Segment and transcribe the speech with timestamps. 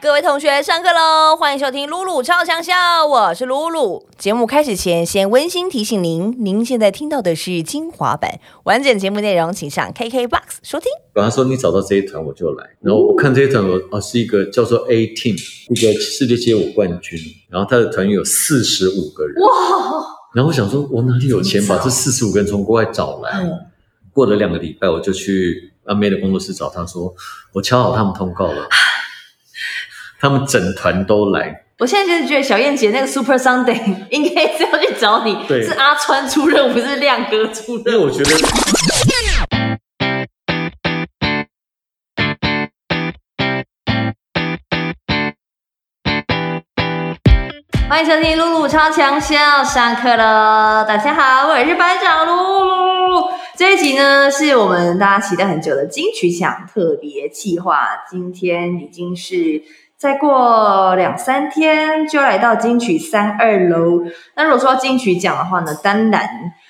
[0.00, 1.36] 各位同学，上课喽！
[1.36, 4.06] 欢迎收听露露超强笑，我是露露。
[4.18, 10.90] 节目开始前，先温馨提醒您，您现在听到的是精华版，完整节目内容请上 KKBOX 收听。
[11.12, 17.18] 本来说你找到这一团我就来，然后我看这一团，我哦是一个叫做 A Team，一个世界街舞冠军，
[17.48, 19.48] 然后他的团员有四十五个人，哇，
[20.34, 23.40] 然后我想说，我哪里有钱把这四十五个人从国外找来？
[23.40, 23.50] 嗯
[24.12, 27.14] 过了两个礼拜，我就去阿妹的工作室找他说，
[27.54, 28.68] 我敲好他们通告了，
[30.20, 33.80] 他们整团都来，我现在就是觉得小燕姐那个 Super Sunday
[34.12, 37.96] 应该是要去找你，对是阿川出任务，不是亮哥出因为。
[37.96, 38.30] 我觉得
[47.88, 53.21] 欢迎收听露露超强笑，上课了，大家好，我是班长露露。
[53.82, 59.60] 这集呢，是我们大家期待很久的金曲奖特别企划，今天已经是
[59.96, 64.04] 再过两三天就来到金曲三二楼。
[64.36, 66.28] 那如果说金曲奖的话呢，当然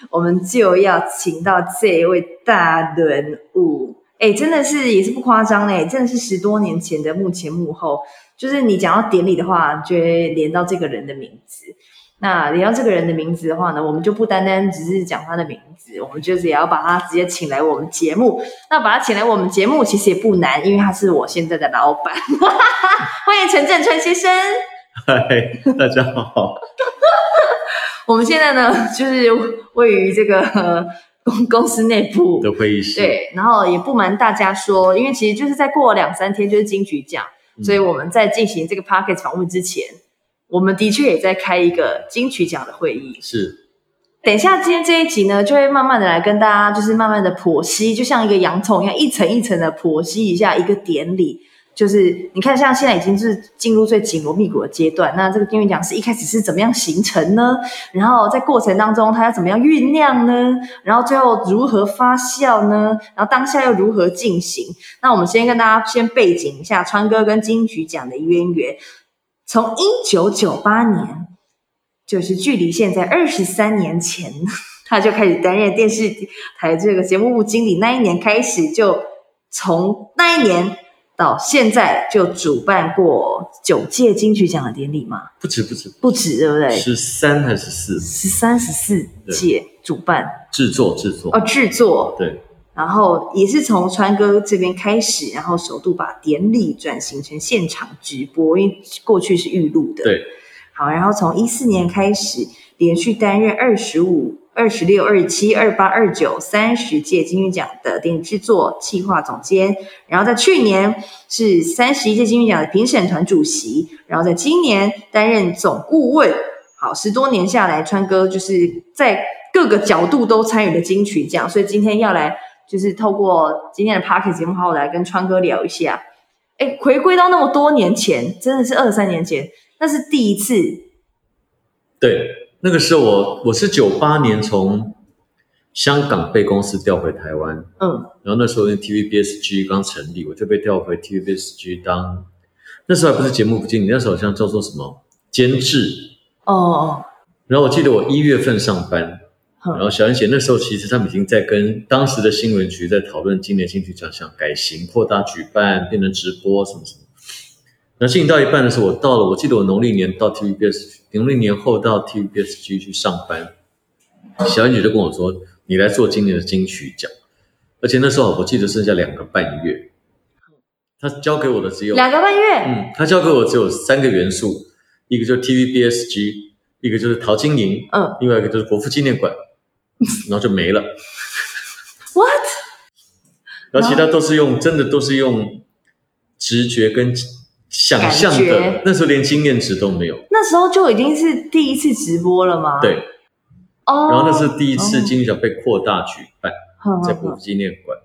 [0.09, 3.95] 我们就要请到这一位大人物。
[4.19, 7.99] 哎，真的是也是不夸张嘞，真的是十多年前的幕前幕后。
[8.39, 11.67] 就是你讲到典礼的话，就会连到这个人的名字。
[12.23, 18.41] 那你要这个人的名字的话呢，我们就不单单只是讲他的名字，我们就是也要把他直接请来我们节目。
[18.71, 22.15] 那把他请来我们节目其实也不难，因为他是我现在的老板。
[23.27, 24.31] 欢迎陈振川先生。
[25.05, 25.19] 嗨，
[25.77, 26.55] 大家好，
[28.07, 29.29] 我们现在呢，就是
[29.75, 30.87] 位于这个呃
[31.25, 37.25] 公公司内部的会议室，对，然后也不瞒大家说，因为其实就是在过两三天就是金曲奖，
[37.59, 39.85] 嗯所以我们在进行这个 p o c k e t 访问之前，
[40.53, 43.19] 我们的确也在开一个金曲奖的会议。
[43.23, 43.59] 是
[44.23, 51.41] 等一下，今天这一集呢，就会慢慢的来跟大家，就是慢慢的剖析，就像一个洋葱一样，一层一层的剖析一下一个典礼。
[51.75, 57.57] 就是你看，像现在已经是进入最紧锣密鼓的阶段，那这个金曲奖是一开始是怎么样形成呢？
[57.93, 60.55] 然后在过程当中，它要怎么样酝酿呢？
[60.85, 62.99] 然后最后如何发酵呢？
[63.17, 64.67] 然后当下又如何进行？
[65.01, 68.77] 那我们先跟大家先背景一下川哥跟金曲奖的渊源。
[69.53, 71.27] 从一九九八年，
[72.07, 74.33] 就是距离现在二十三年前，
[74.87, 76.11] 他就开始担任电视
[76.59, 77.77] 台这个节目部经理。
[77.79, 78.99] 那一年开始，就
[79.51, 80.79] 从那一年
[81.19, 86.75] 到现在，就主办过九届金曲奖的典礼嘛，不止不止，不止，对不对？
[86.75, 88.01] 十三还是四？
[88.01, 92.41] 十三、十四届主办制作制作哦，，制作，对，
[92.83, 100.03] 然后也是从川哥这边开始，然后首度把典礼转型成现场直播，因为过去是预录的。
[100.03, 100.21] 对，
[100.75, 102.41] 好，然后从一四年开始，
[102.79, 109.77] 连续担任二十五、二十六、二十七、二八、二九、三十届金曲奖的电影制作企划总监，
[110.09, 116.35] 然后在去年是三十一届金曲奖的评审团主席，然后在今年担任总顾问。
[116.81, 122.37] 好，十多年下来，川哥就是在各个角度都参与了金曲奖，所以今天要来
[122.69, 126.03] 就是透过今天的 p a r k 节目，好好来跟川哥聊一下。
[126.59, 129.49] 哎，回归到那么多年前，真的是二三年前，
[129.81, 130.55] 那是第一次
[131.99, 132.29] 对，
[132.61, 134.95] 那个时候我我是九八年从
[135.73, 142.27] 香港被公司调回台湾，嗯然后那时候因为 TVBSG 刚成立，我就被调回 TVBSG 当，
[142.87, 145.89] 那时候还不是节目部经理，那时候好像叫做什么监制。
[146.45, 147.05] 哦，
[147.47, 149.19] 然后我记得我一月份上班，哼
[149.65, 157.03] 然后小燕姐那时候其实他们已经在跟当时的新闻局在讨论今年金曲奖想改型、扩大举办、变成直播什么什么。
[157.99, 163.53] 那进行到一半的时候，我到了，我记得我农历年到 TVBS，农历年后到 TVBSG 去上班，
[164.49, 167.09] 小燕姐就跟我说：“你来做今年的金曲奖。”
[167.81, 169.91] 而且那时候我记得剩下两个半月，
[171.01, 174.67] 他交给我的只有两个半月，嗯，他交给我只有三个元素，
[175.07, 176.33] 一个就是 TVBSG，
[176.81, 179.33] 一个就是陶晶莹，嗯另外一个就是国父纪念馆，
[180.29, 180.83] 然后就没了。
[182.15, 182.31] ，what？
[183.71, 185.65] 然后其他都是用，真的都是用
[186.39, 187.15] 直觉跟
[187.69, 190.27] 想象的，那时候连经验值都没有。
[190.31, 192.97] 那时候就已经是第一次直播了吗？，对，
[193.87, 197.97] 哦，然后那是第一次金曲奖被扩大举办，哼在国父纪念馆，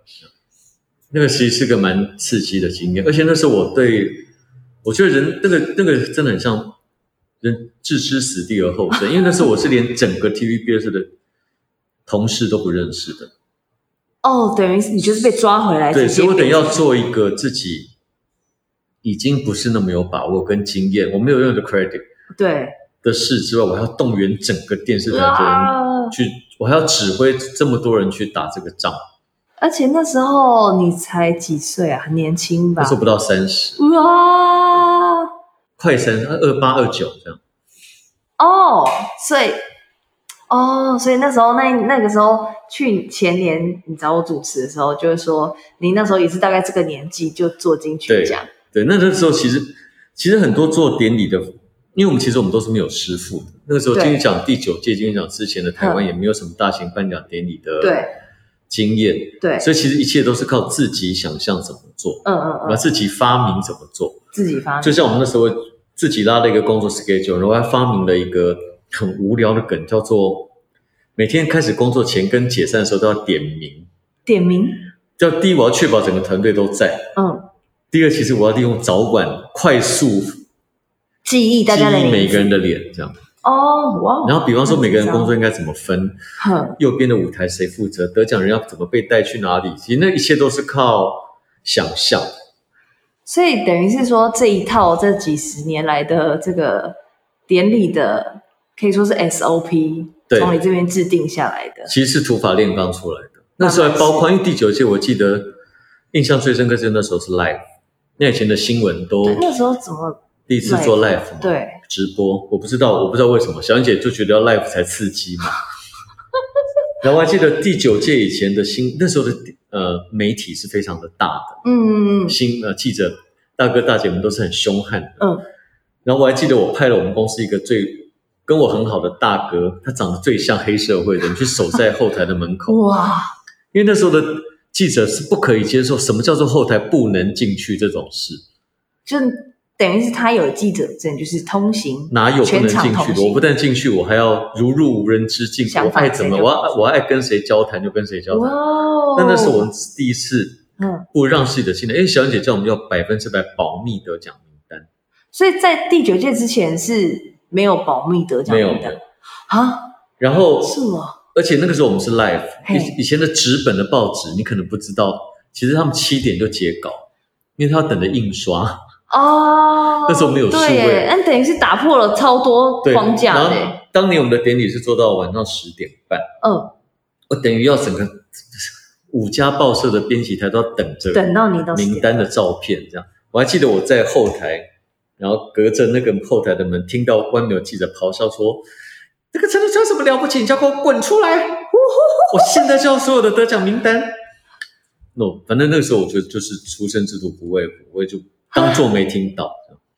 [1.11, 4.09] 那个其实是个蛮刺激的经验，而且那时候我对，
[4.83, 6.75] 我觉得人那个那个真的很像
[7.41, 10.99] 人置之死地而后生，因为那时候我是连整个 TVBS 的
[12.07, 13.29] 同事都不认识的，
[14.23, 17.91] 哦，等于是你就是被抓回来，对，所以我等于要做一个自己
[19.03, 22.01] 已经不是那么有把握跟经验，我没有任何的 credit
[22.35, 22.69] 对。
[23.03, 28.91] 的事之外，我还要动员整个电视台的人啊，去，我还要指挥这么多人去打这个仗。
[29.59, 32.81] 而且那时候你才几岁啊，很年轻吧。
[32.81, 32.93] 那时？
[32.95, 35.23] 候不到三十，哇，
[35.77, 37.39] 快三二八二九这样。
[38.39, 38.85] 哦，
[39.25, 39.51] 所以，
[40.47, 48.39] 哦，所以那时候那那个时候去前年你找我主持的时候，就是说你那时候也是大概这个年纪就做金曲对奖，
[48.71, 49.61] 对，那那时候其实
[50.13, 51.37] 其实很多做典礼的，
[51.93, 53.45] 因为我们其实我们都是没有师傅的。
[53.65, 56.07] 那个时候金曲奖第九届金曲奖之前的台湾嗯。
[56.07, 58.05] 也没有什么大型颁奖典礼的对。
[58.69, 64.13] 经验，对，所以其实一切都是靠自己想象怎么做，嗯嗯然后嗯，自己发明怎么做。
[64.33, 65.47] 自己发明，就像我们那时候
[65.95, 68.57] 自己拉了一个工作 schedule，然后还发明了一个
[68.91, 70.51] 很无聊的梗，叫做
[71.15, 73.87] 每天开始工作前跟解散的时候都要点名。
[74.25, 74.67] 点名，
[75.17, 77.49] 叫第一，我要确保整个团队都在；嗯，
[77.89, 80.21] 第二，其实我要利用早晚快速
[81.23, 83.13] 记忆大家的记忆每个人的脸，这样。
[83.43, 91.13] 哦，哇，然后，比方说每个人工作应该怎么分，哼，右边的舞台谁负责，得奖人要怎么被带去哪里，其实那一切都是靠
[91.63, 92.21] 想象。
[93.23, 96.95] 所以等于是说这一套这几十年来的这个
[97.47, 98.41] 典礼的，
[98.79, 101.85] 可以说是 SOP，对从你这边制定下来的。
[101.87, 103.29] 其实是土法炼钢出来的。
[103.57, 105.41] 那时候还包括，因为第九届我记得
[106.11, 107.59] 印象最深刻是那时候是 live，
[108.17, 111.67] 那以前的新闻都对，那时候怎么第一次做 live 嘛，对？
[111.89, 115.45] 直播，我不知道，我不知道为什么，小燕姐就觉得要 live 才刺激嘛。
[117.03, 119.35] 然后我还记得第九届以前的新那时候的
[119.71, 123.11] 呃媒体是非常的大的，嗯嗯新呃记者
[123.55, 125.07] 大哥大姐们都是很凶悍的。
[125.21, 125.39] 嗯，
[126.03, 127.85] 然后我还记得我派了我们公司一个最
[128.47, 133.21] 跟我很好的大哥，他长得最像黑社会的你，去守在后台的门口，哇，
[133.73, 134.23] 因为那时候的
[134.71, 138.33] 记者是不可以接受什么叫做后台不能进去这种事，
[139.05, 139.17] 就
[139.77, 143.21] 等于是他有记者证，就是通行，哪有不能进去的？
[143.21, 148.57] 我不但进去，我还要如入无人之境，我爱怎么，我要我爱跟谁交谈就跟谁交哇谈。
[148.57, 149.15] 哦！
[149.17, 150.47] 但那是我们第一次
[150.79, 154.87] 嗯，不让自己的信任，因为小燕姐叫我们要百分之百保密得奖名单，
[155.31, 158.93] 所以在第九届之前是没有保密得奖没有名单
[159.47, 159.79] 啊？
[160.17, 161.05] 然后是吗？
[161.35, 165.13] 而且那个时候我们是 live，以以前的纸本的报纸你可能不知道，
[165.53, 166.89] 其实他们七点就截稿，
[167.55, 168.79] 因为他要等着印刷。
[169.13, 173.55] 哦，那时候没有数位对，那等于是打破了超多，框架然后的。
[173.93, 176.69] 当年我们的典礼是做到晚上十点半，嗯，
[177.29, 178.05] 我等于要整个
[179.13, 183.05] 五家报社的编辑台都要等着等到你的名单的照片，这样。
[183.31, 184.59] 我还记得我在后台，
[185.17, 188.57] 然后隔着那个后台的门，听到外面有记者咆哮说
[189.33, 190.39] ：“这个陈德川什么了不起？
[190.39, 191.37] 你叫给我滚出来！
[192.33, 194.01] 我现在就要所有的得奖名单。”
[195.15, 198.19] no，反正那个时候我觉得就是出生之犊不畏虎，我也就
[198.53, 199.51] 当做没听到。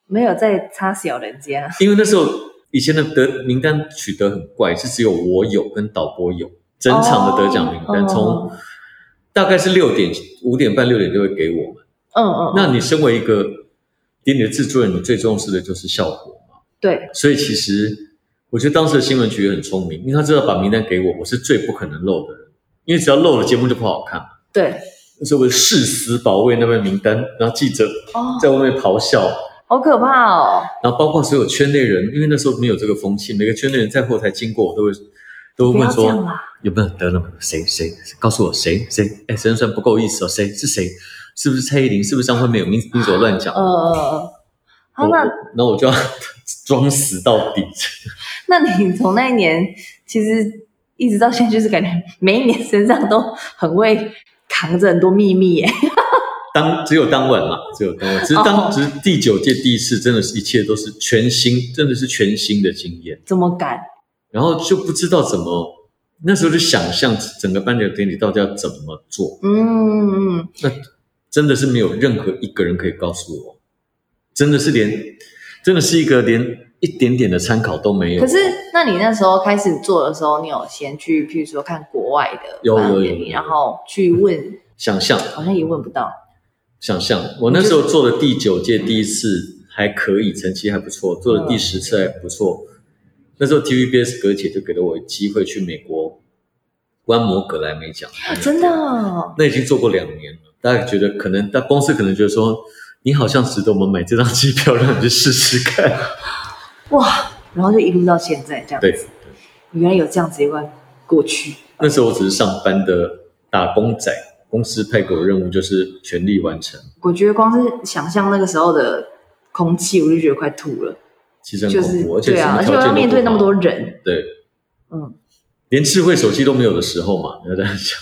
[0.08, 1.70] 没有在插小人家。
[1.82, 2.26] 因为那时候
[2.72, 6.50] 以前的得名单取得很怪，是只有我有跟导播有
[6.80, 8.52] 整场的得奖名单，哦从
[9.34, 10.12] 大概是六点
[10.44, 11.84] 五点半六点就会给我们。
[12.14, 13.46] 嗯嗯，那你身为一个
[14.24, 16.62] 典礼的制作人，你最重视的就是效果嘛。
[16.80, 17.96] 对，所以其实
[18.50, 22.48] 我觉得当时的新闻局也很聪明，因为他知道把名单给我，我是最不可能漏的人，
[22.86, 24.26] 因为只要漏了节目就不好看嘛。
[24.54, 24.80] 对，
[25.26, 29.30] 所以我誓死保卫那份名单，然后记者哦，在外面咆哮，
[29.68, 30.62] 好可怕哦。
[30.84, 34.92] 然后包括所有圈内人，因为那时候没有这个风气，每个圈内人在后台经过，我都会
[35.56, 36.28] 都会问说。
[36.62, 37.28] 有没有得了吗？
[37.40, 37.90] 谁谁
[38.20, 39.10] 告诉我谁谁？
[39.30, 40.90] 哎，神算不够意思哦，谁是谁？
[41.42, 42.04] 是不是蔡依林？
[42.04, 42.62] 是不是张惠妹？
[42.64, 43.54] 名名字我乱讲。
[43.54, 44.34] 呃呃呃，
[44.92, 45.24] 好，那
[45.56, 45.94] 那我就要
[46.68, 47.64] 装死到底。
[48.50, 49.64] 那你从那一年
[50.06, 50.52] 其实
[50.98, 53.22] 一直到现在，就是感觉每一年身上都
[53.56, 54.12] 很会
[54.50, 55.70] 扛着很多秘密耶。
[56.54, 63.18] 当只有当晚嘛，只有当晚，只是当、哦只是第九届第一次，真的是一切都是全新，真的是全新的经验。
[63.26, 63.80] 怎么敢？
[64.30, 65.74] 然后就不知道怎么，
[66.26, 70.70] 那时候就想象整个颁奖典礼到底要怎么做，嗯嗯，那
[71.30, 73.58] 真的是没有任何一个人可以告诉我，
[74.34, 74.90] 真的是连，
[75.64, 78.22] 真的是一个连一点点的参考都没有。
[78.22, 78.38] 可是
[78.74, 86.10] 那你那时候开始做的时候，你有先去，譬如说看国外的有有有然后去问，想象好像也问不到。
[86.80, 92.66] 想象，我那时候做的第九届第一次还可以，成绩还不错，做的第十次还不错。
[93.38, 96.22] 那时候 TVBS 葛姐就给了我机会去美国
[97.06, 98.10] 观摩格莱美奖，
[98.42, 100.49] 真的哦，那已经做过两年了。
[100.62, 102.58] 大家觉得可能，但公司可能觉得说，
[103.04, 105.92] 你好像值得我们买这张机票，让你去试试看。
[106.92, 107.32] 哇！
[107.56, 109.00] 然后就一路到现在这样对对，，
[109.72, 110.72] 原来有这样子一段
[111.08, 111.56] 过去。
[111.80, 113.10] 那时候我只是上班的
[113.50, 114.14] 打工仔，
[114.50, 119.04] 公司派给我任务就是全力完成，我觉得光是想象那个时候的
[119.52, 120.96] 空气，我就觉得快吐了。
[121.42, 124.24] 其实很就是恐怖，而且对啊，而且要面对那么多人，对，
[124.92, 125.16] 嗯，
[125.70, 127.98] 连智慧手机都没有的时候嘛，你要这样想。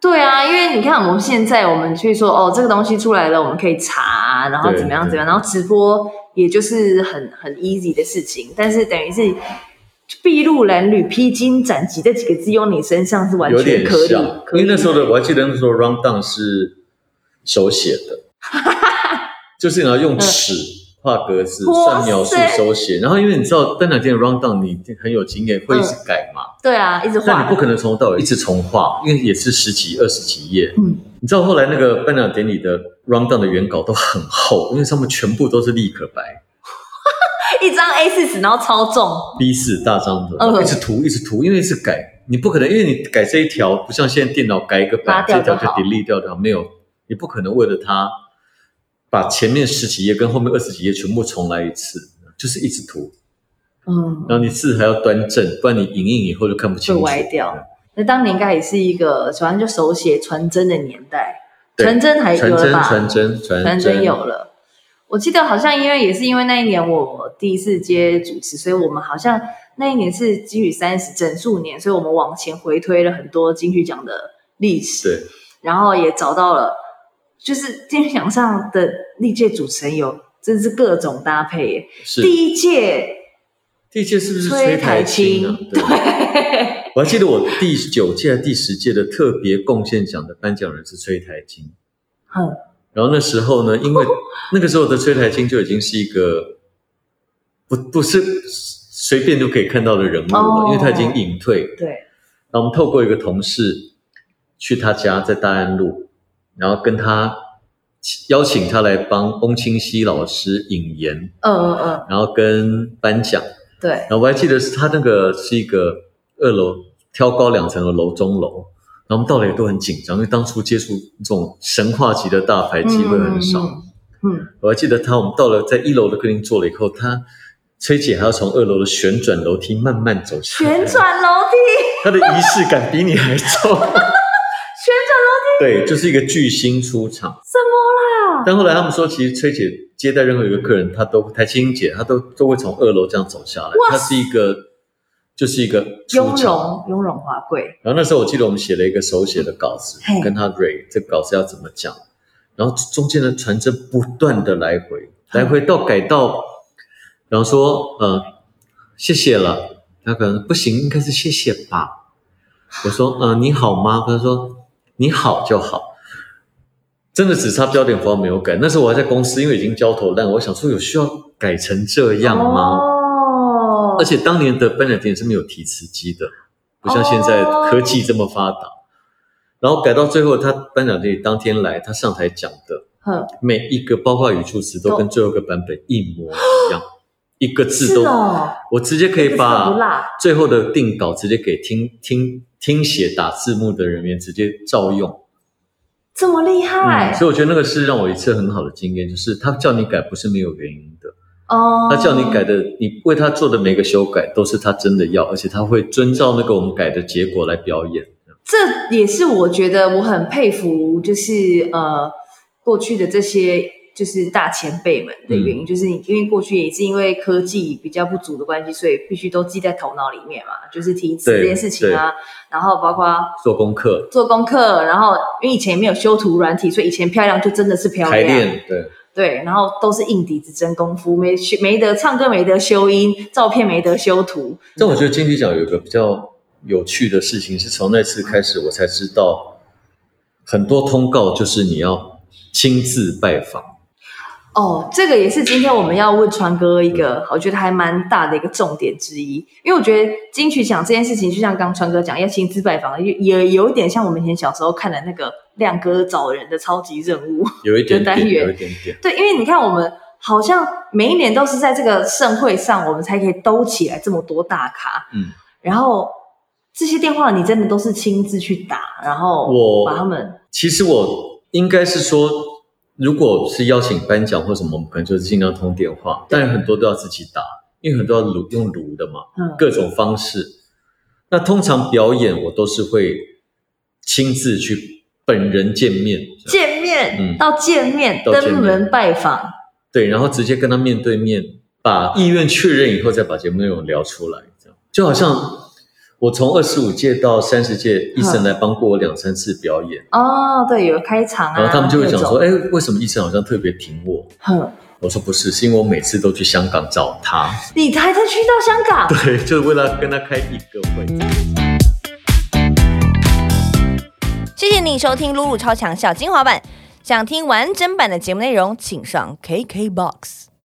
[0.00, 9.34] 对啊，因为你看我们现在我们去说哦，这个东西出来了，我们可以查，然后怎么样怎么样，然后直播也就是很很 easy 的事情，但是等于是
[10.22, 16.78] 筚路蓝缕、披荆斩棘这几个字用你身上是完全可以像，，可以因为那时候的我还记得那时候 round down 是
[17.44, 18.20] 手写的，
[19.58, 20.54] 就是你要用尺
[21.08, 27.24] 画格子、哇算描述塞手写，然后因为你知道颁奖典礼 round down 你很有经验，会一直改嘛，对啊，一直画。
[27.26, 30.74] 但你不可能从头到尾一直重画，因为也是十几、二十几页。
[30.76, 36.22] 嗯，你知道后来那个颁奖典礼的 round down 的原稿都很厚，因为上面全部都是立可白。
[37.64, 40.62] 一张 A 四纸，然后超重，B 四大张的，嗯。
[40.62, 46.62] 一直涂一直涂，因为是改，你不可能，因为你改这一条，不像现在电脑改一个拔版，这条就掉就 delete 掉掉，没有，
[47.08, 48.10] 你不可能为了它
[49.10, 51.98] 把前面十几页跟后面二十几页全部重来一次，
[52.36, 53.12] 就是一直涂，
[53.86, 57.66] 嗯，然后你字还要端正，不然你影印以后就看不清楚，会歪掉。
[57.94, 61.40] 那当年应该也是一个反正就手写传真的年代，
[61.76, 62.88] 传真还有传真了吧？
[62.88, 64.54] 传真传传真有了。
[65.08, 69.40] 我记得好像因为也是因为那一年我第一次接主持，所以我们好像
[69.76, 74.12] 那一年是金曲三十整数年，所以我们往前回推了很多金曲奖的
[74.58, 75.26] 历史，对，
[75.62, 76.76] 然后也找到了
[77.38, 81.88] 就是金曲奖上的历届主持人有真是各种搭配耶。
[82.04, 83.16] 是第一届
[83.90, 85.56] 第一届是不是崔台台青啊？
[85.56, 91.70] 青，对，对，我还记得我第九届、第十届的特别贡献奖的颁奖人是崔台青。
[92.36, 92.52] 嗯，
[92.92, 94.04] 然后那时候呢，因为
[94.52, 96.58] 那个时候的崔台青就已经是一个
[97.66, 101.66] 不不是随便就可以看到的人物了，哦因为他已经隐退。
[101.76, 101.88] 对，
[102.50, 103.74] 然后我们透过一个同事
[104.58, 106.07] 去他家，在大安路，
[106.58, 107.34] 然后跟他
[108.28, 113.42] 邀请他来帮翁清溪老师引言，嗯嗯嗯，然后跟颁奖。
[113.80, 115.94] 对，然后我还记得是他那个是一个
[116.38, 116.74] 二楼
[117.12, 118.66] 挑高两层的楼中楼，
[119.06, 123.60] 然后我们到了也都很紧张，因为当初接触这种神话级的大牌机会很少。
[123.60, 123.82] 嗯
[124.20, 127.22] 嗯，我还记得他，我们到了在一楼的客厅坐了以后，他
[127.78, 131.56] 崔姐还要从二楼的旋转楼梯慢慢走下来，旋转楼梯，
[132.02, 133.78] 她的仪式感比你还重。
[135.60, 137.32] 对，就是一个巨星出场。
[137.32, 138.42] 梯，什么啦？
[138.46, 143.68] 但后来他们说，其实崔姐接待任何一个客人，她都台青姐，她都都会从二楼这样走下来。
[143.68, 144.56] 哇她是一个，
[145.34, 145.84] 就是一个
[146.14, 146.34] 雍。
[146.36, 151.94] 容雍容华贵，然后那时候我记得我们写了一个手写的稿子嘿，跟他蕊这个稿子要怎么讲，
[152.56, 156.44] 然后中间的传真不断的来回，来回到改到，
[157.28, 158.22] 然后说呃
[158.96, 161.88] 谢谢了，他可能不行，应该是谢谢吧。
[162.84, 164.04] 我说呃你好吗？
[164.06, 164.57] 他说
[165.00, 165.94] 你好就好，
[167.14, 168.58] 真的只差标点符号没有改。
[168.60, 172.78] 那时候我还在公司，因为已经焦头烂额，我想说有需要改成这样吗？
[172.78, 176.26] 哦，而且当年的颁奖典礼是没有提词机的，
[176.80, 178.58] 不像现在哦科技这么发达。
[179.60, 186.32] 然后改到最后，他颁奖典礼当天来，他上台讲的哼，每一个，包括语助词，都都跟最后一个版本一模
[187.38, 195.20] 一个字都，哦，我直接可以这个把最后的定稿直接给听听听写打字幕的人员直接照用。
[196.14, 201.08] 这么厉害嗯，所以我觉得那个是让我一次很好的经验，就是他叫你改不是没有原因的。
[201.48, 208.04] 哦，他叫你改的，你为他做的每个修改都是他真的要，而且他会遵照那个我们改的结果来表演。
[208.44, 212.10] 这也是我觉得我很佩服，就是呃
[212.64, 222.12] 过去的这些就是大前辈们的原因，就是你因为过去也是因为科技比较不足的关系，所以必须都记在头脑里面嘛，就是提词这件事情啊，
[222.48, 236.30] 然后包括做功课、做功课，然后因为以前也没有修图软体，所以以前漂亮就真的是漂排亮，练，对，对，然后都是硬底子真功夫，没学没得唱歌，没得修音，照片没得修图，但我觉得金曲奖有一个比较
[236.64, 239.58] 有趣的事情，是从那次开始我才知道，
[240.44, 242.20] 很多通告就是你要
[242.52, 243.60] 亲自拜访。
[244.54, 257.46] 哦，这个也是今天我们要问川哥一个，我觉得还蛮大的一个重点之一，因为我觉得金曲奖这件事情，就像刚刚川哥讲，要亲自拜访，也也有一点像我们以前小时候看的那个亮哥找人的超级任务。
[257.62, 258.46] 有一点点，单元。
[258.46, 265.26] 有一点点，对，因为你看我们好像每一年都是在这个盛会上，我们才可以兜起来这么多大咖，嗯，
[265.60, 266.08] 然后
[266.74, 272.28] 这些电话你真的都是亲自去打，然后我把他们其实我应该是说，
[272.98, 277.40] 如果是邀请颁奖或什么，我们可能就是尽量通电话，但很多都要自己打，
[277.80, 279.54] 因为很多要录用录的嘛，嗯。
[279.56, 280.44] 各种方式。
[281.30, 283.16] 那通常表演我都是会
[284.02, 287.38] 亲自去本人见面，见面、嗯。
[287.38, 288.54] 到见面到见面。
[288.54, 289.48] 登门拜访。
[289.92, 291.42] 对，然后直接跟他面对面，
[291.80, 294.76] 把意愿确认以后，再把节目内容聊出来，这样。
[294.90, 295.67] 就好像
[296.20, 304.26] 我从二十五届到三十届，医生来帮过我两三次表演，哦，对，有开场啊，然后他们就会讲说，那哎，为什么医生好像特别挺我？
[304.40, 309.06] 哼，我说不是，是因为我每次都去香港找他，你还在去到香港？
[309.24, 311.06] 对，就是为了跟他开一个会。
[314.56, 316.60] 谢谢你收听露露超强小精华版。
[317.04, 320.47] 想听完整版的节目内容，请上 KKBOX。